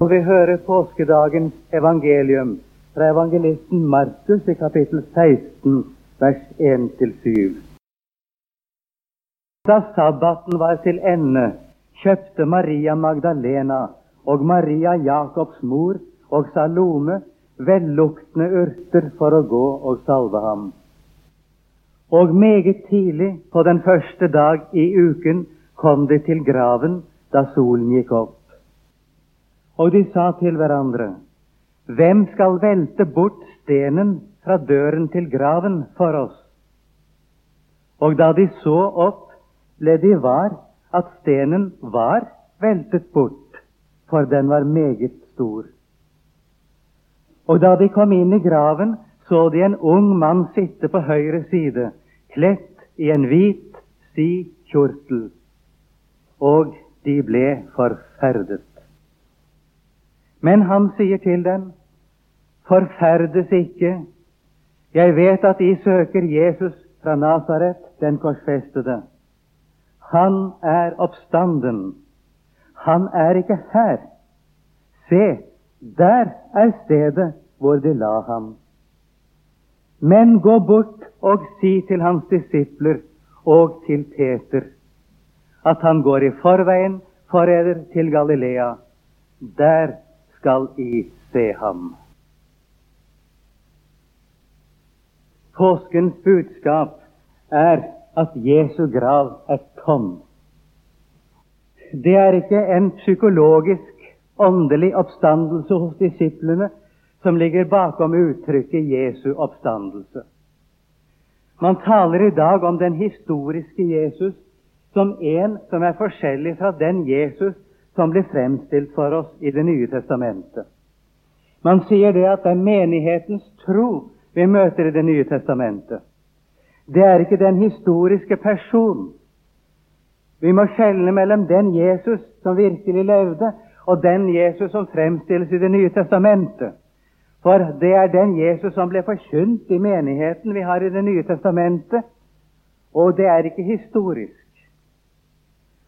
[0.00, 2.50] Og vi hører påskedagens evangelium
[2.94, 5.78] fra evangelisten Markus i kapittel 16,
[6.20, 7.54] vers 1-7.
[9.68, 11.46] Da sabbaten var til ende,
[12.02, 13.80] kjøpte Maria Magdalena
[14.26, 15.96] og Maria Jakobs mor
[16.28, 17.22] og Salome
[17.58, 20.72] velluktende urter for å gå og salve ham.
[22.12, 27.00] Og meget tidlig på den første dag i uken kom de til graven
[27.32, 28.35] da solen gikk opp.
[29.78, 31.14] Og de sa til hverandre,
[31.86, 36.36] Hvem skal velte bort stenen fra døren til graven for oss?
[38.00, 39.30] Og da de så opp,
[39.78, 40.56] ble de var
[40.96, 42.26] at stenen var
[42.60, 43.62] veltet bort,
[44.10, 45.64] for den var meget stor.
[47.46, 48.96] Og da de kom inn i graven,
[49.28, 51.90] så de en ung mann sitte på høyre side,
[52.34, 53.78] kledt i en hvit,
[54.14, 54.30] si
[54.72, 55.28] kjortel.
[56.40, 56.74] Og
[57.06, 58.65] de ble forferdet.
[60.40, 61.72] Men han sier til dem,
[62.68, 64.00] forferdes ikke.
[64.94, 69.02] Jeg vet at de søker Jesus fra Nasaret, den korsfestede.
[70.12, 71.94] Han er oppstanden.
[72.74, 73.96] Han er ikke her.
[75.08, 75.38] Se,
[75.98, 78.56] der er stedet hvor de la ham.
[80.00, 82.96] Men gå bort og si til hans disipler
[83.44, 84.66] og til Peter
[85.66, 88.72] at han går i forveien forræder til Galilea.
[89.58, 89.88] Der
[90.46, 91.96] skal I se ham.
[95.56, 96.88] Påskens budskap
[97.50, 97.82] er
[98.16, 100.22] at Jesu grav er tom.
[102.04, 103.92] Det er ikke en psykologisk,
[104.38, 106.70] åndelig oppstandelse hos disiplene
[107.22, 110.22] som ligger bakom uttrykket Jesu oppstandelse.
[111.62, 114.34] Man taler i dag om den historiske Jesus
[114.92, 117.56] som en som er forskjellig fra den Jesus
[117.96, 120.66] som blir fremstilt for oss i Det nye testamentet.
[121.64, 126.00] Man sier det at det er menighetens tro vi møter i Det nye testamentet.
[126.86, 129.12] Det er ikke den historiske person.
[130.40, 133.52] Vi må skjelne mellom den Jesus som virkelig levde,
[133.86, 136.72] og den Jesus som fremstilles i Det nye testamentet.
[137.42, 141.22] For det er den Jesus som ble forkynt i menigheten vi har i Det nye
[141.22, 142.02] testamentet,
[142.94, 144.45] og det er ikke historisk.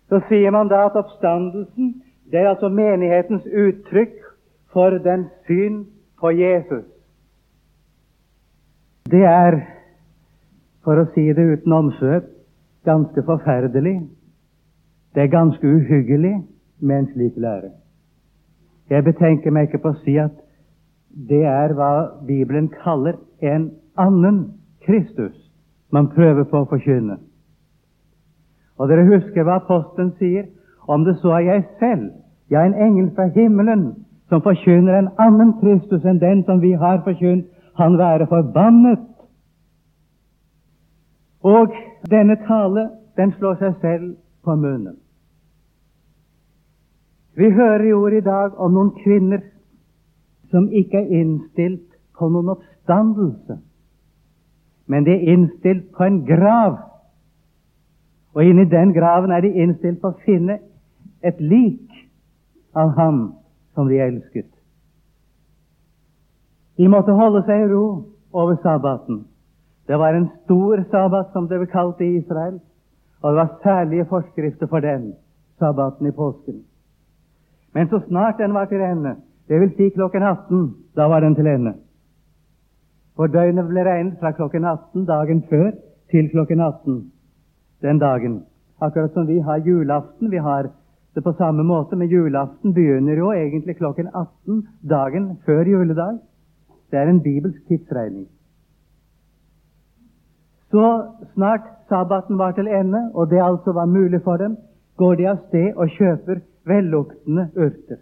[0.09, 1.95] Så sier man da at oppstandelsen
[2.31, 4.17] det er altså menighetens uttrykk
[4.73, 5.85] for den syn
[6.21, 6.85] på Jesus.
[9.09, 9.61] Det er,
[10.85, 12.27] for å si det uten omsvøp,
[12.85, 13.97] ganske forferdelig.
[15.15, 16.35] Det er ganske uhyggelig
[16.81, 17.71] med en slik lære.
[18.91, 20.37] Jeg betenker meg ikke på å si at
[21.29, 21.93] det er hva
[22.29, 24.45] Bibelen kaller en annen
[24.85, 25.37] Kristus
[25.93, 27.17] man prøver på å forkynne.
[28.79, 30.47] Og dere husker hva apostelen sier?
[30.89, 32.11] Om det så er jeg selv,
[32.51, 33.91] ja, en engel fra himmelen,
[34.29, 37.47] som forkynner en annen Kristus enn den som vi har forkynt,
[37.77, 39.05] han være forbannet.
[41.45, 41.75] Og
[42.11, 44.09] denne tale, den slår seg selv
[44.45, 44.97] på munnen.
[47.39, 49.45] Vi hører i ord i dag om noen kvinner
[50.51, 51.87] som ikke er innstilt
[52.19, 53.61] på noen oppstandelse,
[54.89, 56.88] men de er innstilt på en grav
[58.39, 60.61] og inni den graven er de innstilt på å finne
[61.27, 62.05] et lik
[62.79, 63.17] av ham
[63.75, 64.47] som de elsket.
[66.79, 67.83] De måtte holde seg i ro
[68.31, 69.25] over sabbaten.
[69.91, 72.61] Det var en stor sabbat, som det ble kalt i Israel,
[73.25, 75.11] og det var særlige forskrifter for den
[75.59, 76.63] sabbaten i påsken.
[77.75, 79.17] Men så snart den var til ende,
[79.51, 79.75] dvs.
[79.75, 81.75] Si klokken 18, da var den til ende.
[83.19, 85.73] For døgnet ble regnet fra klokken 18 dagen før
[86.15, 87.01] til klokken 18
[87.83, 88.45] den dagen.
[88.81, 90.31] Akkurat som vi har julaften.
[90.31, 90.71] Vi har
[91.15, 96.19] det på samme måte, men julaften begynner jo egentlig klokken 18 dagen før juledag.
[96.91, 98.27] Det er en bibelsk tidsregning.
[100.71, 104.57] Så snart sabbaten var til ende, og det altså var mulig for dem,
[104.97, 107.99] går de av sted og kjøper velluktende urter.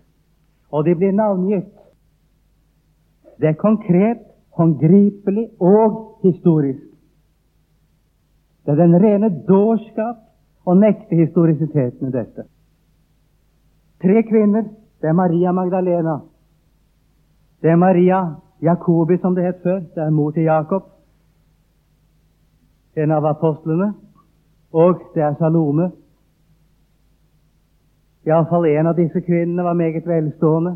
[0.72, 1.72] Og de blir navngitt.
[3.40, 4.22] Det er konkret,
[4.56, 6.95] håndgripelig og historisk.
[8.66, 10.24] Det er den rene dårskap
[10.66, 12.48] å nekte historisiteten i dette.
[14.02, 14.64] Tre kvinner.
[15.00, 16.16] Det er Maria Magdalena.
[17.62, 18.18] Det er Maria
[18.62, 19.84] Jakobi, som det het før.
[19.94, 20.88] Det er mor til Jakob,
[22.96, 23.92] en av apostlene.
[24.72, 25.90] Og det er Salome.
[28.26, 30.74] Iallfall en av disse kvinnene var meget velstående.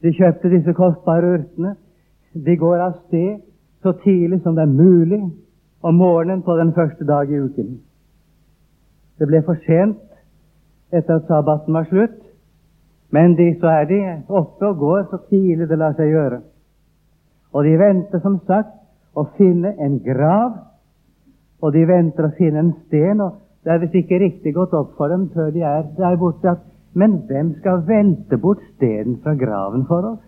[0.00, 1.74] De kjøpte disse kostbare urtene.
[2.32, 3.42] De går av sted
[3.82, 5.20] så tidlig som det er mulig
[5.82, 7.78] om morgenen på den første dag i uken.
[9.18, 9.98] Det ble for sent
[10.94, 12.24] etter at sabbaten var slutt,
[13.10, 13.98] Men de, så er de
[14.28, 16.42] oppe og går så tidlig det lar seg gjøre.
[17.56, 18.74] Og de venter, som sagt,
[19.16, 20.58] å finne en grav,
[21.62, 23.22] og de venter å finne en sten.
[23.24, 26.50] og Det er visst ikke riktig gått opp for dem før de er der borte
[26.56, 30.22] at Men hvem skal velte bort stenen fra graven for oss?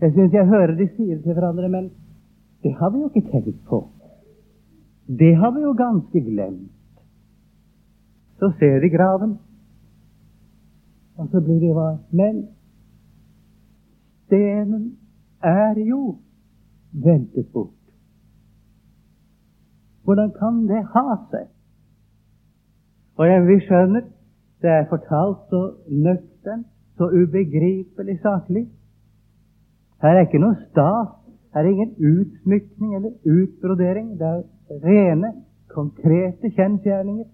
[0.00, 1.88] Jeg syns jeg hører de sier til hverandre, men
[2.62, 3.88] det har vi jo ikke tenkt på.
[5.06, 6.72] Det har vi jo ganske glemt.
[8.38, 9.38] Så ser de graven,
[11.16, 11.88] og så blir de hva?
[12.12, 12.42] Men
[14.26, 14.98] stenen
[15.42, 16.18] er jo
[16.92, 17.72] ventet bort.
[20.04, 21.48] Hvordan kan det ha seg?
[23.16, 24.04] Og jeg, vi skjønner,
[24.62, 26.66] det er fortalt så nøkternt,
[26.96, 28.66] så ubegripelig saklig.
[30.02, 31.15] Her er ikke noe stas,
[31.56, 34.18] her er ingen utsmykning eller utbrodering.
[34.18, 34.42] Det er
[34.84, 35.32] rene,
[35.72, 37.24] konkrete kjensgjerninger.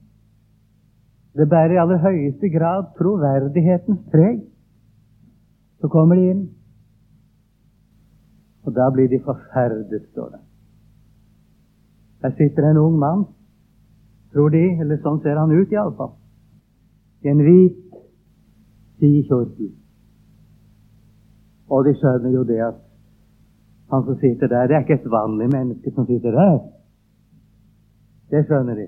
[1.37, 4.45] Det bærer i aller høyeste grad troverdighetens preg.
[5.81, 6.43] Så kommer de inn,
[8.63, 10.41] og da blir de forferdet, står det.
[12.23, 13.25] Her sitter en ung mann,
[14.31, 16.15] tror de, eller sånn ser han ut iallfall,
[17.27, 17.99] i en hvit
[19.03, 19.75] sikjortel.
[21.67, 22.79] Og de skjønner jo det at
[23.93, 26.59] han som sitter der, det er ikke et vanlig menneske som sitter der.
[28.31, 28.87] Det skjønner de.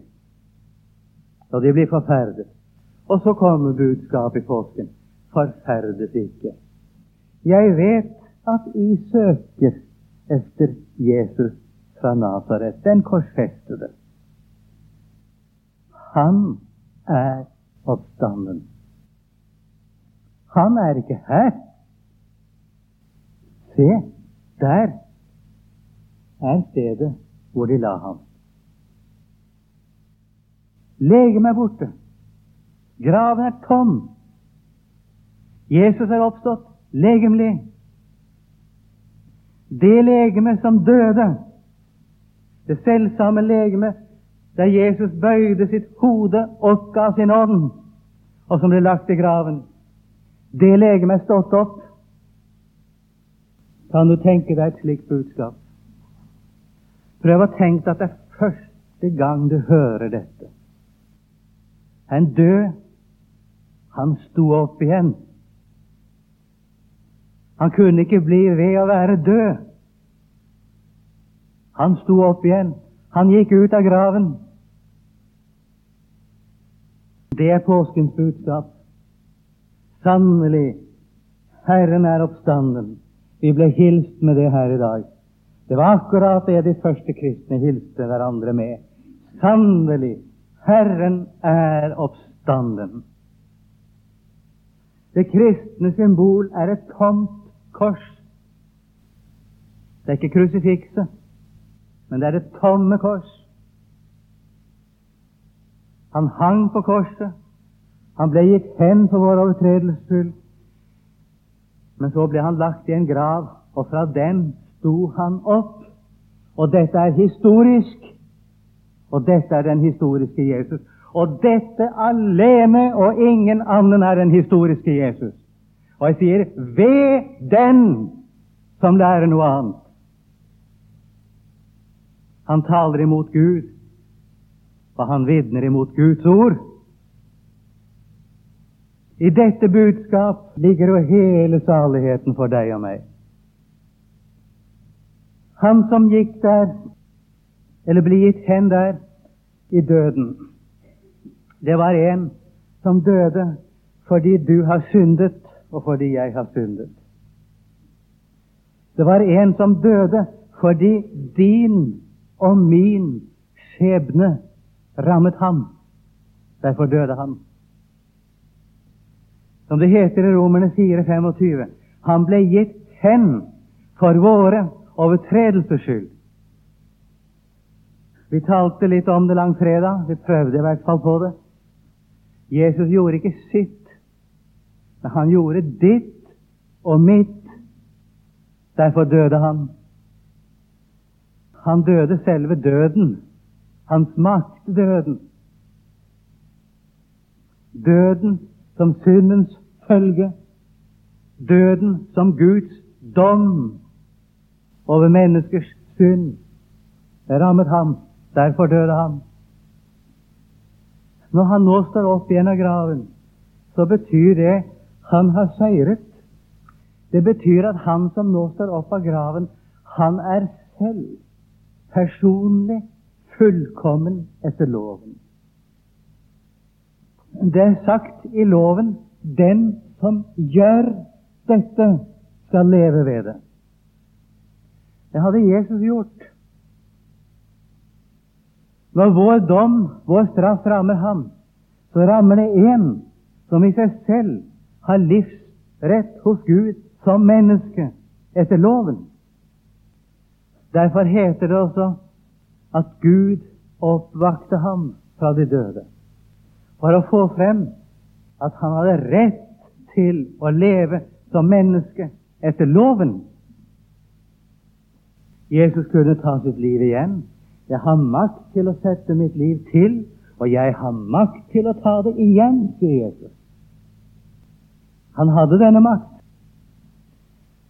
[1.53, 2.47] Og de blir forferdet.
[3.09, 4.89] Og så kommer budskapet i påsken.
[5.33, 6.55] Forferdes ikke.
[7.45, 8.15] Jeg vet
[8.49, 9.77] at I søker
[10.31, 11.53] etter Jesus
[12.01, 13.89] fra Nasaret, den korsfestede.
[16.15, 16.59] Han
[17.09, 17.45] er
[17.85, 18.63] oppstanden.
[20.57, 21.51] Han er ikke her.
[23.77, 24.14] Se,
[24.61, 24.87] der
[26.41, 27.15] er stedet
[27.53, 28.19] hvor de la ham.
[30.99, 31.89] Legemet er borte.
[33.05, 34.11] Graven er tom.
[35.71, 37.53] Jesus er oppstått legemlig.
[39.71, 41.29] Det legeme som døde,
[42.67, 43.95] det selvsamme legeme
[44.57, 47.71] der Jesus bøyde sitt hode, og ga sin ånd,
[48.49, 49.63] og som ble lagt i graven,
[50.61, 51.81] det legemet er stått opp.
[53.95, 55.55] Kan du tenke deg et slikt budskap?
[57.23, 60.49] Prøv å tenke at det er første gang du hører dette.
[62.11, 62.73] En død,
[63.95, 65.13] han sto opp igjen.
[67.63, 69.63] Han kunne ikke bli ved å være død.
[71.79, 72.75] Han sto opp igjen.
[73.15, 74.27] Han gikk ut av graven.
[77.39, 78.75] Det er påskens budskap.
[80.03, 80.75] Sannelig,
[81.71, 82.93] Herren er oppstanden.
[83.45, 85.03] Vi ble hilst med det her i dag.
[85.69, 88.79] Det var akkurat det de første kristne hilste hverandre med.
[89.41, 90.17] Sannelig,
[90.67, 93.03] Herren er oppstanden.
[95.15, 98.07] Det kristne symbol er et tomt kors.
[100.05, 101.07] Det er ikke krusifikset,
[102.11, 103.29] men det er det tomme kors.
[106.17, 107.37] Han hang på korset.
[108.17, 110.33] Han ble gitt hen for vår overtredelses skyld.
[112.01, 115.85] Men så ble han lagt i en grav, og fra den sto han opp.
[116.57, 118.11] Og dette er historisk.
[119.11, 120.81] Og dette er den historiske Jesus.
[121.15, 125.35] Og dette alene og ingen annen er den historiske Jesus.
[126.01, 126.45] Og jeg sier
[126.77, 127.81] ved den
[128.83, 129.81] som lærer noe annet.
[132.51, 133.71] Han taler imot Gud,
[134.99, 136.59] og han vitner imot Guds ord.
[139.19, 143.05] I dette budskap ligger jo hele saligheten for deg og meg.
[145.63, 146.73] Han som gikk der,
[147.87, 148.97] eller ble gitt hen der,
[149.71, 150.35] i døden,
[151.65, 152.31] det var en
[152.83, 153.57] som døde
[154.09, 155.39] fordi du har syndet,
[155.73, 156.91] og fordi jeg har syndet.
[158.97, 160.27] Det var en som døde
[160.61, 161.03] fordi
[161.37, 162.03] din
[162.39, 163.23] og min
[163.55, 164.39] skjebne
[164.99, 165.65] rammet ham.
[166.63, 167.39] Derfor døde han.
[169.69, 171.67] Som det heter i Romerne 4,25.
[172.01, 173.29] Han ble gitt hen
[173.99, 174.67] for våre
[174.97, 176.11] overtredelses skyld.
[178.31, 180.09] Vi talte litt om det langfredag.
[180.09, 181.33] Vi prøvde i hvert fall på det.
[182.55, 183.93] Jesus gjorde ikke sitt,
[185.03, 186.35] men han gjorde ditt
[186.85, 187.41] og mitt.
[188.77, 189.69] Derfor døde han.
[191.65, 193.23] Han døde selve døden.
[193.89, 195.21] Han smakte døden.
[197.87, 198.41] Døden
[198.77, 200.33] som syndens følge,
[201.49, 202.73] døden som Guds
[203.17, 203.81] dom
[204.87, 205.67] over menneskers
[205.97, 206.37] synd.
[207.29, 207.97] Det rammet ham.
[208.35, 209.21] Derfor døde han.
[211.31, 213.07] Når han nå står opp igjen av graven,
[213.75, 214.63] så betyr det
[215.05, 216.01] Han har seiret.
[217.13, 219.49] Det betyr at han som nå står opp av graven,
[219.85, 220.47] han er
[220.79, 221.05] selv
[221.93, 222.81] personlig
[223.37, 225.19] fullkommen etter loven.
[227.43, 228.95] Det er sagt i loven
[229.39, 230.93] den som gjør
[231.49, 231.87] dette,
[232.49, 233.35] skal leve ved det.
[235.13, 236.29] Det hadde Jesus gjort.
[238.95, 239.75] Når vår dom,
[240.07, 241.25] vår straff, rammer ham,
[241.93, 242.85] så rammer det en
[243.49, 244.37] som i seg selv
[244.87, 247.89] har livsrett hos Gud som menneske
[248.37, 249.07] etter loven.
[250.75, 251.91] Derfor heter det også
[252.75, 253.43] at Gud
[253.83, 255.85] oppvakte ham fra de døde
[256.85, 257.63] for å få frem
[258.45, 259.39] at han hadde rett
[259.95, 260.99] til å leve
[261.33, 262.11] som menneske
[262.45, 263.23] etter loven.
[265.49, 267.23] Jesus kunne ta sitt liv igjen.
[267.73, 270.03] Jeg har makt til å sette mitt liv til,
[270.37, 273.33] og jeg har makt til å ta det igjen, sier Jesus.
[275.17, 276.11] Han hadde denne makt.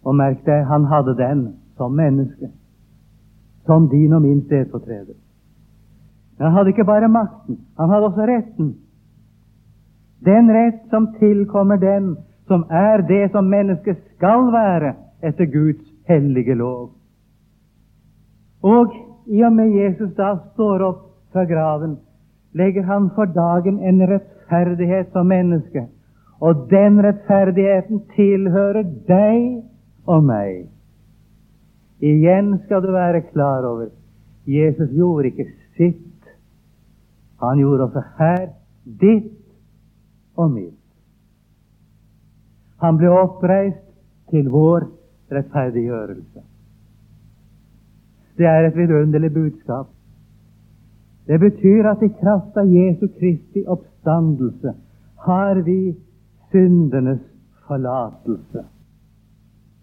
[0.03, 1.45] Og merk deg, han hadde den
[1.79, 2.51] som menneske.
[3.69, 5.15] Som din og min stedfortreder.
[6.35, 8.75] Men han hadde ikke bare makten, han hadde også retten.
[10.25, 12.17] Den rett som tilkommer den
[12.49, 16.91] som er det som mennesket skal være etter Guds hellige lov.
[18.65, 18.93] Og
[19.27, 21.03] i og med Jesus da står opp
[21.33, 21.97] fra graven,
[22.53, 25.87] legger han for dagen en rettferdighet som menneske.
[26.41, 29.65] Og den rettferdigheten tilhører deg
[30.07, 30.67] og meg.
[32.05, 33.89] Igjen skal du være klar over
[34.47, 36.29] Jesus gjorde ikke sitt.
[37.41, 38.47] Han gjorde også her
[39.01, 39.34] ditt
[40.37, 40.77] og mild.
[42.83, 43.85] Han ble oppreist
[44.31, 44.89] til vår
[45.33, 46.43] rettferdiggjørelse.
[48.39, 49.87] Det er et vidunderlig budskap.
[51.27, 54.75] Det betyr at i kraft av Jesu Kristi oppstandelse
[55.27, 55.95] har vi
[56.51, 57.23] syndenes
[57.67, 58.65] forlatelse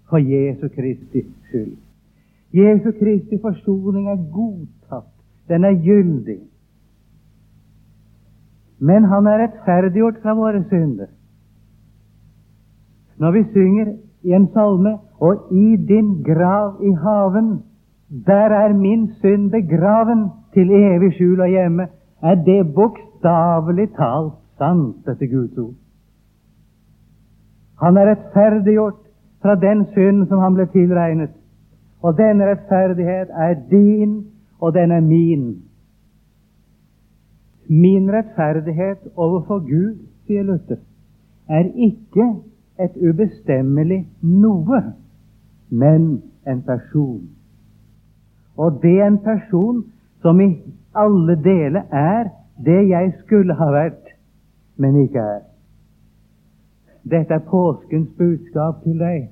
[0.09, 1.77] for Jesu Kristi skyld.
[2.53, 5.09] Jesu Kristi forsoning er godtatt.
[5.49, 6.39] Den er gyldig.
[8.81, 11.09] Men han er rettferdiggjort fra våre synder.
[13.21, 17.61] Når vi synger i en salme Og i din grav i haven,
[18.25, 21.87] der er min synd begraven til evig skjul og hjemme,
[22.21, 25.77] er det bokstavelig talt sant etter Guds ord.
[27.81, 28.99] Han er rettferdiggjort
[29.41, 31.33] fra den synd som han ble tilregnet.
[32.01, 34.23] Og denne rettferdighet er din,
[34.59, 35.45] og den er min.
[37.71, 39.95] Min rettferdighet overfor Gud,
[40.27, 40.81] sier Luther,
[41.47, 42.25] er ikke
[42.83, 44.81] et ubestemmelig noe,
[45.69, 46.09] men
[46.47, 47.29] en person.
[48.57, 49.85] Og det er en person
[50.19, 50.49] som i
[50.95, 52.29] alle deler er
[52.65, 54.13] det jeg skulle ha vært,
[54.75, 55.41] men ikke er.
[57.07, 59.29] Dette er påskens budskap til deg.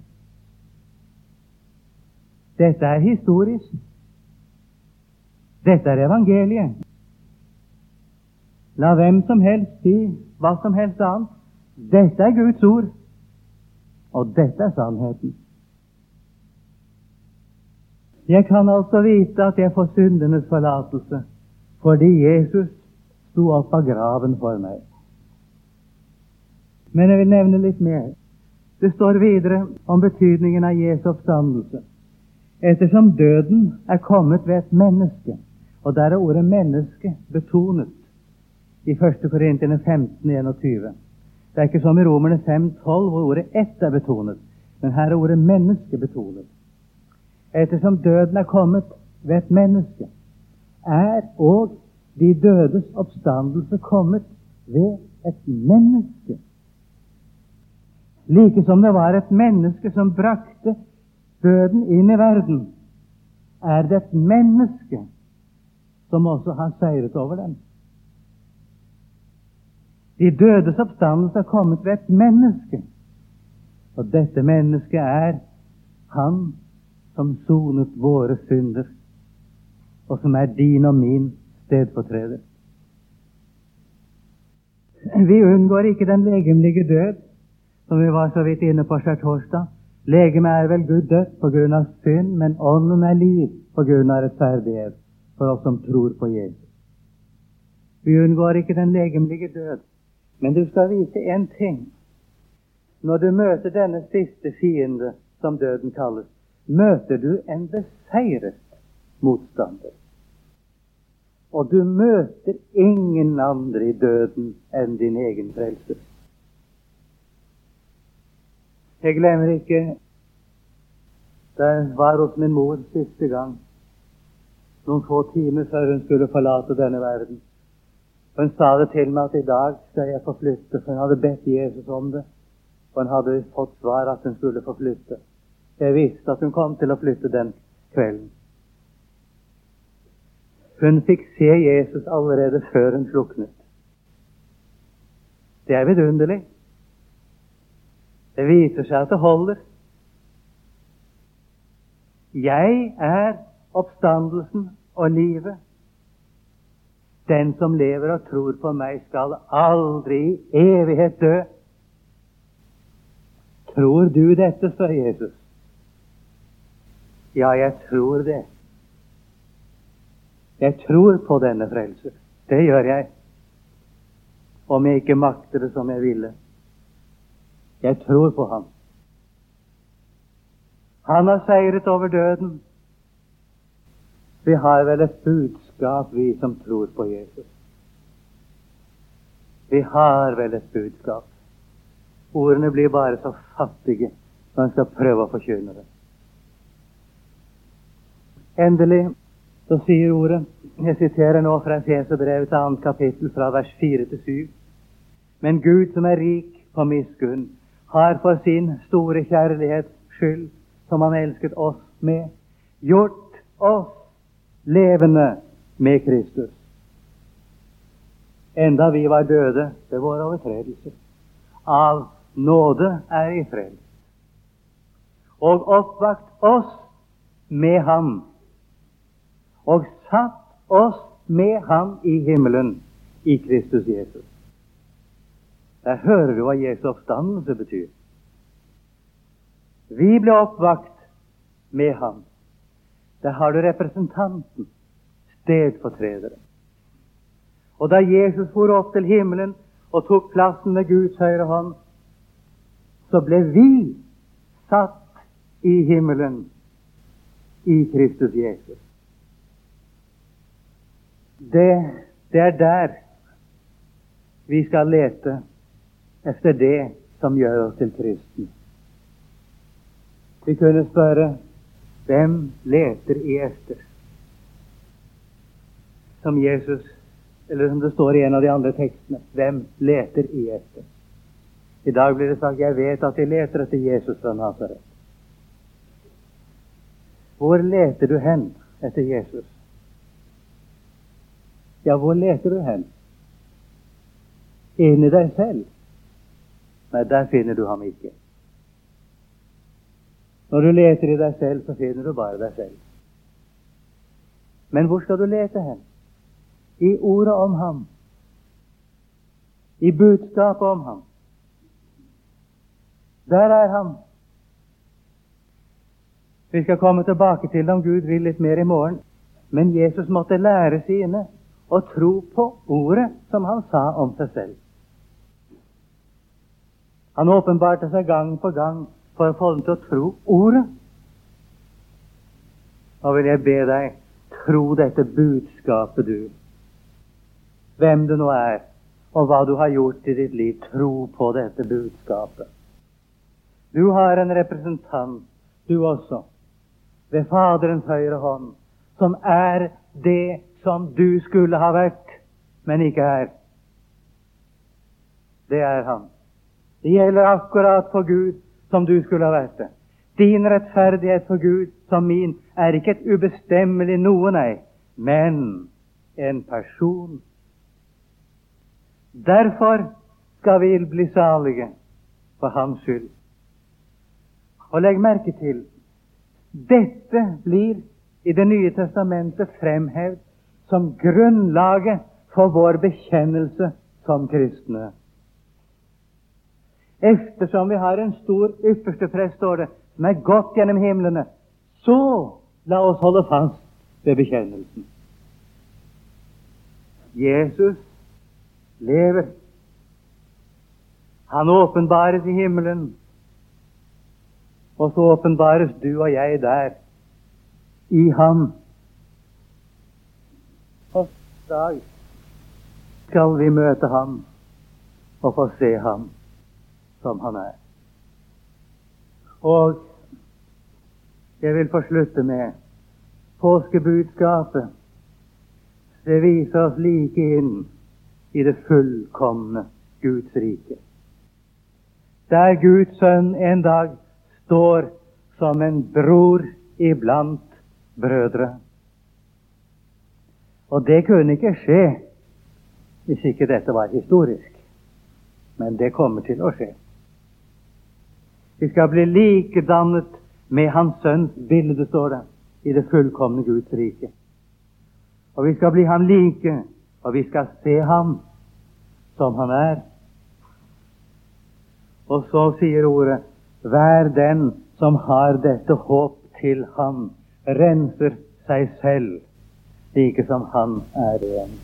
[2.58, 3.74] Dette er historisk.
[5.68, 6.89] Dette er evangeliet.
[8.80, 9.96] La hvem som helst si
[10.40, 11.28] hva som helst annet.
[11.92, 12.88] Dette er Guds ord.
[14.16, 15.36] Og dette er sannheten.
[18.30, 21.24] Jeg kan altså vite at jeg får syndenes forlatelse
[21.82, 22.68] fordi Jesus
[23.32, 24.82] sto opp av graven for meg.
[26.92, 28.10] Men jeg vil nevne litt mer.
[28.84, 31.80] Det står videre om betydningen av Jesu oppstandelse.
[32.60, 35.38] Ettersom døden er kommet ved et menneske,
[35.84, 37.88] og der er ordet 'menneske' betonet
[38.86, 39.30] i 1.
[39.32, 40.94] Korintene 15, 21.
[41.56, 44.38] Det er ikke som i Romerne 5,12, hvor ordet 'ett' er betonet,
[44.82, 46.46] men her er ordet 'menneske' betonet.
[47.54, 48.84] Ettersom døden er kommet
[49.24, 50.08] ved et menneske,
[50.86, 51.70] er òg
[52.20, 54.24] de dødes oppstandelse kommet
[54.68, 56.40] ved et menneske.
[58.28, 60.76] Like som det var et menneske som brakte
[61.44, 62.68] døden inn i verden,
[63.64, 65.00] er det et menneske
[66.10, 67.58] som også har seiret over den.
[70.20, 72.82] De dødes oppstandelse er kommet ved et menneske.
[73.96, 75.40] Og dette mennesket er
[76.10, 76.54] Han
[77.16, 78.84] som sonet våre synder,
[80.10, 81.32] og som er din og min
[81.66, 82.40] stedfortreder.
[85.28, 87.14] Vi unngår ikke den legemlige død,
[87.88, 89.66] som vi var så vidt inne på skjærtorsdag.
[90.06, 94.12] Legemet er vel Gud dødt på grunn av synd, men ånden er liv på grunn
[94.12, 94.96] av rettferdighet
[95.38, 96.70] for oss som tror på Jesus.
[98.04, 99.80] Vi unngår ikke den legemlige død,
[100.40, 101.94] men du skal vite én ting.
[103.02, 106.28] Når du møter denne siste fiende, som døden kalles,
[106.68, 108.60] møter du en beseiret
[109.20, 109.96] motstander.
[111.52, 115.96] Og du møter ingen andre i døden enn din egen frelse.
[119.04, 119.96] Jeg glemmer ikke
[121.58, 123.58] da jeg var hos min mor siste gang,
[124.88, 127.42] noen få timer før hun skulle forlate denne verden.
[128.38, 131.22] Hun sa det til meg at i dag skal jeg få flytte, for hun hadde
[131.22, 132.24] bedt Jesus om det.
[132.94, 135.18] Og hun hadde fått svar at hun skulle få flytte.
[135.80, 137.54] Jeg visste at hun kom til å flytte den
[137.94, 138.30] kvelden.
[140.80, 143.52] Hun fikk se Jesus allerede før hun sluknet.
[145.68, 146.40] Det er vidunderlig.
[148.36, 149.60] Det viser seg at det holder.
[152.34, 153.34] Jeg er
[153.74, 155.58] oppstandelsen og livet.
[157.30, 161.36] Den som lever og tror på meg, skal aldri i evighet dø.
[163.76, 165.36] Tror du dette, spør Jesus.
[167.36, 168.42] Ja, jeg tror det.
[170.60, 172.12] Jeg tror på denne frelse.
[172.50, 173.08] Det gjør jeg.
[174.70, 176.34] Om jeg ikke makter det som jeg ville.
[177.82, 178.66] Jeg tror på ham.
[181.06, 182.62] Han har seiret over døden.
[184.46, 185.16] Vi har vel et
[185.80, 187.46] budskap, vi som tror på Jesus.
[189.70, 191.26] Vi har vel et budskap.
[192.34, 194.12] Ordene blir bare så fattige
[194.56, 195.86] når en skal prøve å forkynne det.
[198.58, 199.10] Endelig
[199.68, 200.46] så sier ordet
[200.80, 204.50] Jeg siterer nå fra Efeserbrevets annet kapittel, fra vers 4 til 7.
[205.42, 207.50] Men Gud, som er rik på miskunn,
[207.92, 210.50] har for sin store kjærlighets skyld,
[210.90, 212.30] som Han elsket oss med,
[212.80, 213.92] gjort oss
[214.66, 215.36] levende
[215.80, 216.52] med Kristus.
[218.56, 220.96] Enda vi var døde ved våre overtredelser.
[221.66, 223.78] Av nåde er i fred.
[225.40, 226.74] Og oppvakt oss
[227.48, 228.10] med Ham
[229.70, 230.98] og satt oss
[231.30, 232.82] med ham i himmelen
[233.24, 234.26] i Kristus Jesus.
[235.84, 237.88] Der hører du hva Jesu oppstandelse betyr.
[239.90, 241.06] Vi ble oppvakt
[241.72, 242.24] med ham.
[243.22, 244.68] Der har du representanten,
[245.50, 246.40] stedfortrederen.
[247.80, 249.56] Og da Jesus for opp til himmelen
[249.92, 251.74] og tok plassen ved Guds høyre hånd,
[253.10, 253.70] så ble vi
[254.70, 256.44] satt i himmelen
[257.66, 258.78] i Kristus Jesus.
[261.40, 261.74] Det,
[262.32, 262.98] det er der
[264.50, 265.40] vi skal lete
[266.28, 266.80] etter det
[267.20, 268.50] som gjør oss til kristne.
[270.46, 271.30] Vi kunne spørre
[272.06, 273.89] hvem leter i efter?
[276.22, 276.82] Som Jesus,
[277.50, 279.22] eller som det står i en av de andre tekstene.
[279.34, 280.84] Hvem leter i etter?
[281.84, 284.82] I dag blir det sagt jeg vet at de leter etter Jesus fra Nasaret.
[287.40, 288.50] Hvor leter du hen
[288.84, 289.46] etter Jesus?
[291.84, 292.84] Ja, hvor leter du hen?
[294.78, 295.64] Inni deg selv?
[296.92, 298.12] Nei, der finner du ham ikke.
[300.50, 302.78] Når du leter i deg selv, så finner du bare deg selv.
[304.70, 305.80] Men hvor skal du lete hen?
[306.80, 307.88] I ordet om ham.
[309.80, 311.02] I budskapet om ham.
[313.30, 313.96] Der er han.
[316.52, 319.00] Vi skal komme tilbake til det om Gud vil litt mer i morgen.
[319.50, 321.26] Men Jesus måtte lære sine
[321.70, 324.56] å tro på ordet som han sa om seg selv.
[327.18, 328.86] Han åpenbarte seg gang på gang
[329.18, 330.66] for å få dem til å tro ordet.
[333.04, 333.98] Nå vil jeg be deg
[334.46, 336.39] tro dette budskapet, du.
[337.80, 338.60] Hvem du nå er,
[339.16, 340.58] og hva du har gjort i ditt liv.
[340.72, 342.50] Tro på dette budskapet.
[343.74, 345.24] Du har en representant,
[345.70, 346.24] du også,
[347.12, 348.54] ved Faderens høyre hånd,
[348.98, 349.70] som er
[350.04, 352.16] det som du skulle ha vært,
[352.66, 353.28] men ikke er.
[355.50, 356.10] Det er han.
[356.84, 359.70] Det gjelder akkurat for Gud som du skulle ha vært det.
[360.20, 364.60] Din rettferdighet for Gud som min er ikke et ubestemmelig noe, nei,
[364.98, 365.40] men
[366.18, 367.22] en person.
[369.14, 369.84] Derfor
[370.40, 371.70] skal vi bli salige
[372.40, 373.10] for hans skyld.
[374.70, 375.66] Og legg merke til
[376.52, 377.82] dette blir
[378.26, 380.20] i Det nye testamentet fremhevet
[380.70, 382.00] som grunnlaget
[382.34, 383.72] for vår bekjennelse
[384.06, 384.92] som kristne.
[387.02, 391.26] Eftersom vi har en stor ypperste prest, står det, som er gått gjennom himlene,
[391.86, 391.98] så
[392.66, 393.62] la oss holde fast
[394.06, 394.86] ved bekjennelsen.
[397.16, 397.78] Jesus
[398.80, 399.28] lever.
[401.30, 402.96] Han åpenbares i himmelen.
[404.78, 406.70] Og så åpenbares du og jeg der,
[407.90, 408.54] i ham
[410.94, 411.08] Og
[411.50, 411.82] dag
[413.08, 414.26] skal vi møte ham
[415.22, 416.10] og få se ham
[417.02, 417.56] som han er.
[419.42, 419.76] Og
[421.42, 422.52] jeg vil få slutte med
[423.40, 424.70] påskebudskapet.
[426.06, 427.68] Det viser oss like inn
[428.34, 429.66] i det fullkomne
[430.02, 430.78] Guds rike.
[432.30, 433.96] Der Guds sønn en dag
[434.46, 434.90] står
[435.40, 436.46] som en bror
[436.78, 437.62] iblant
[438.02, 438.60] brødre.
[440.70, 441.84] Og det kunne ikke skje
[443.10, 444.54] hvis ikke dette var historisk.
[445.58, 446.70] Men det kommer til å skje.
[448.60, 452.20] Vi skal bli likedannet med Hans Sønns bilde, står det,
[452.70, 454.12] i det fullkomne Guds rike.
[455.36, 456.56] Og vi skal bli ham like,
[457.04, 458.20] og vi skal se ham
[459.18, 459.82] som han er.
[462.10, 463.22] Og så sier ordet
[463.64, 467.10] Vær den som har dette håp til ham,
[467.44, 468.16] renser
[468.48, 469.18] seg selv,
[469.96, 471.58] like som han er ren.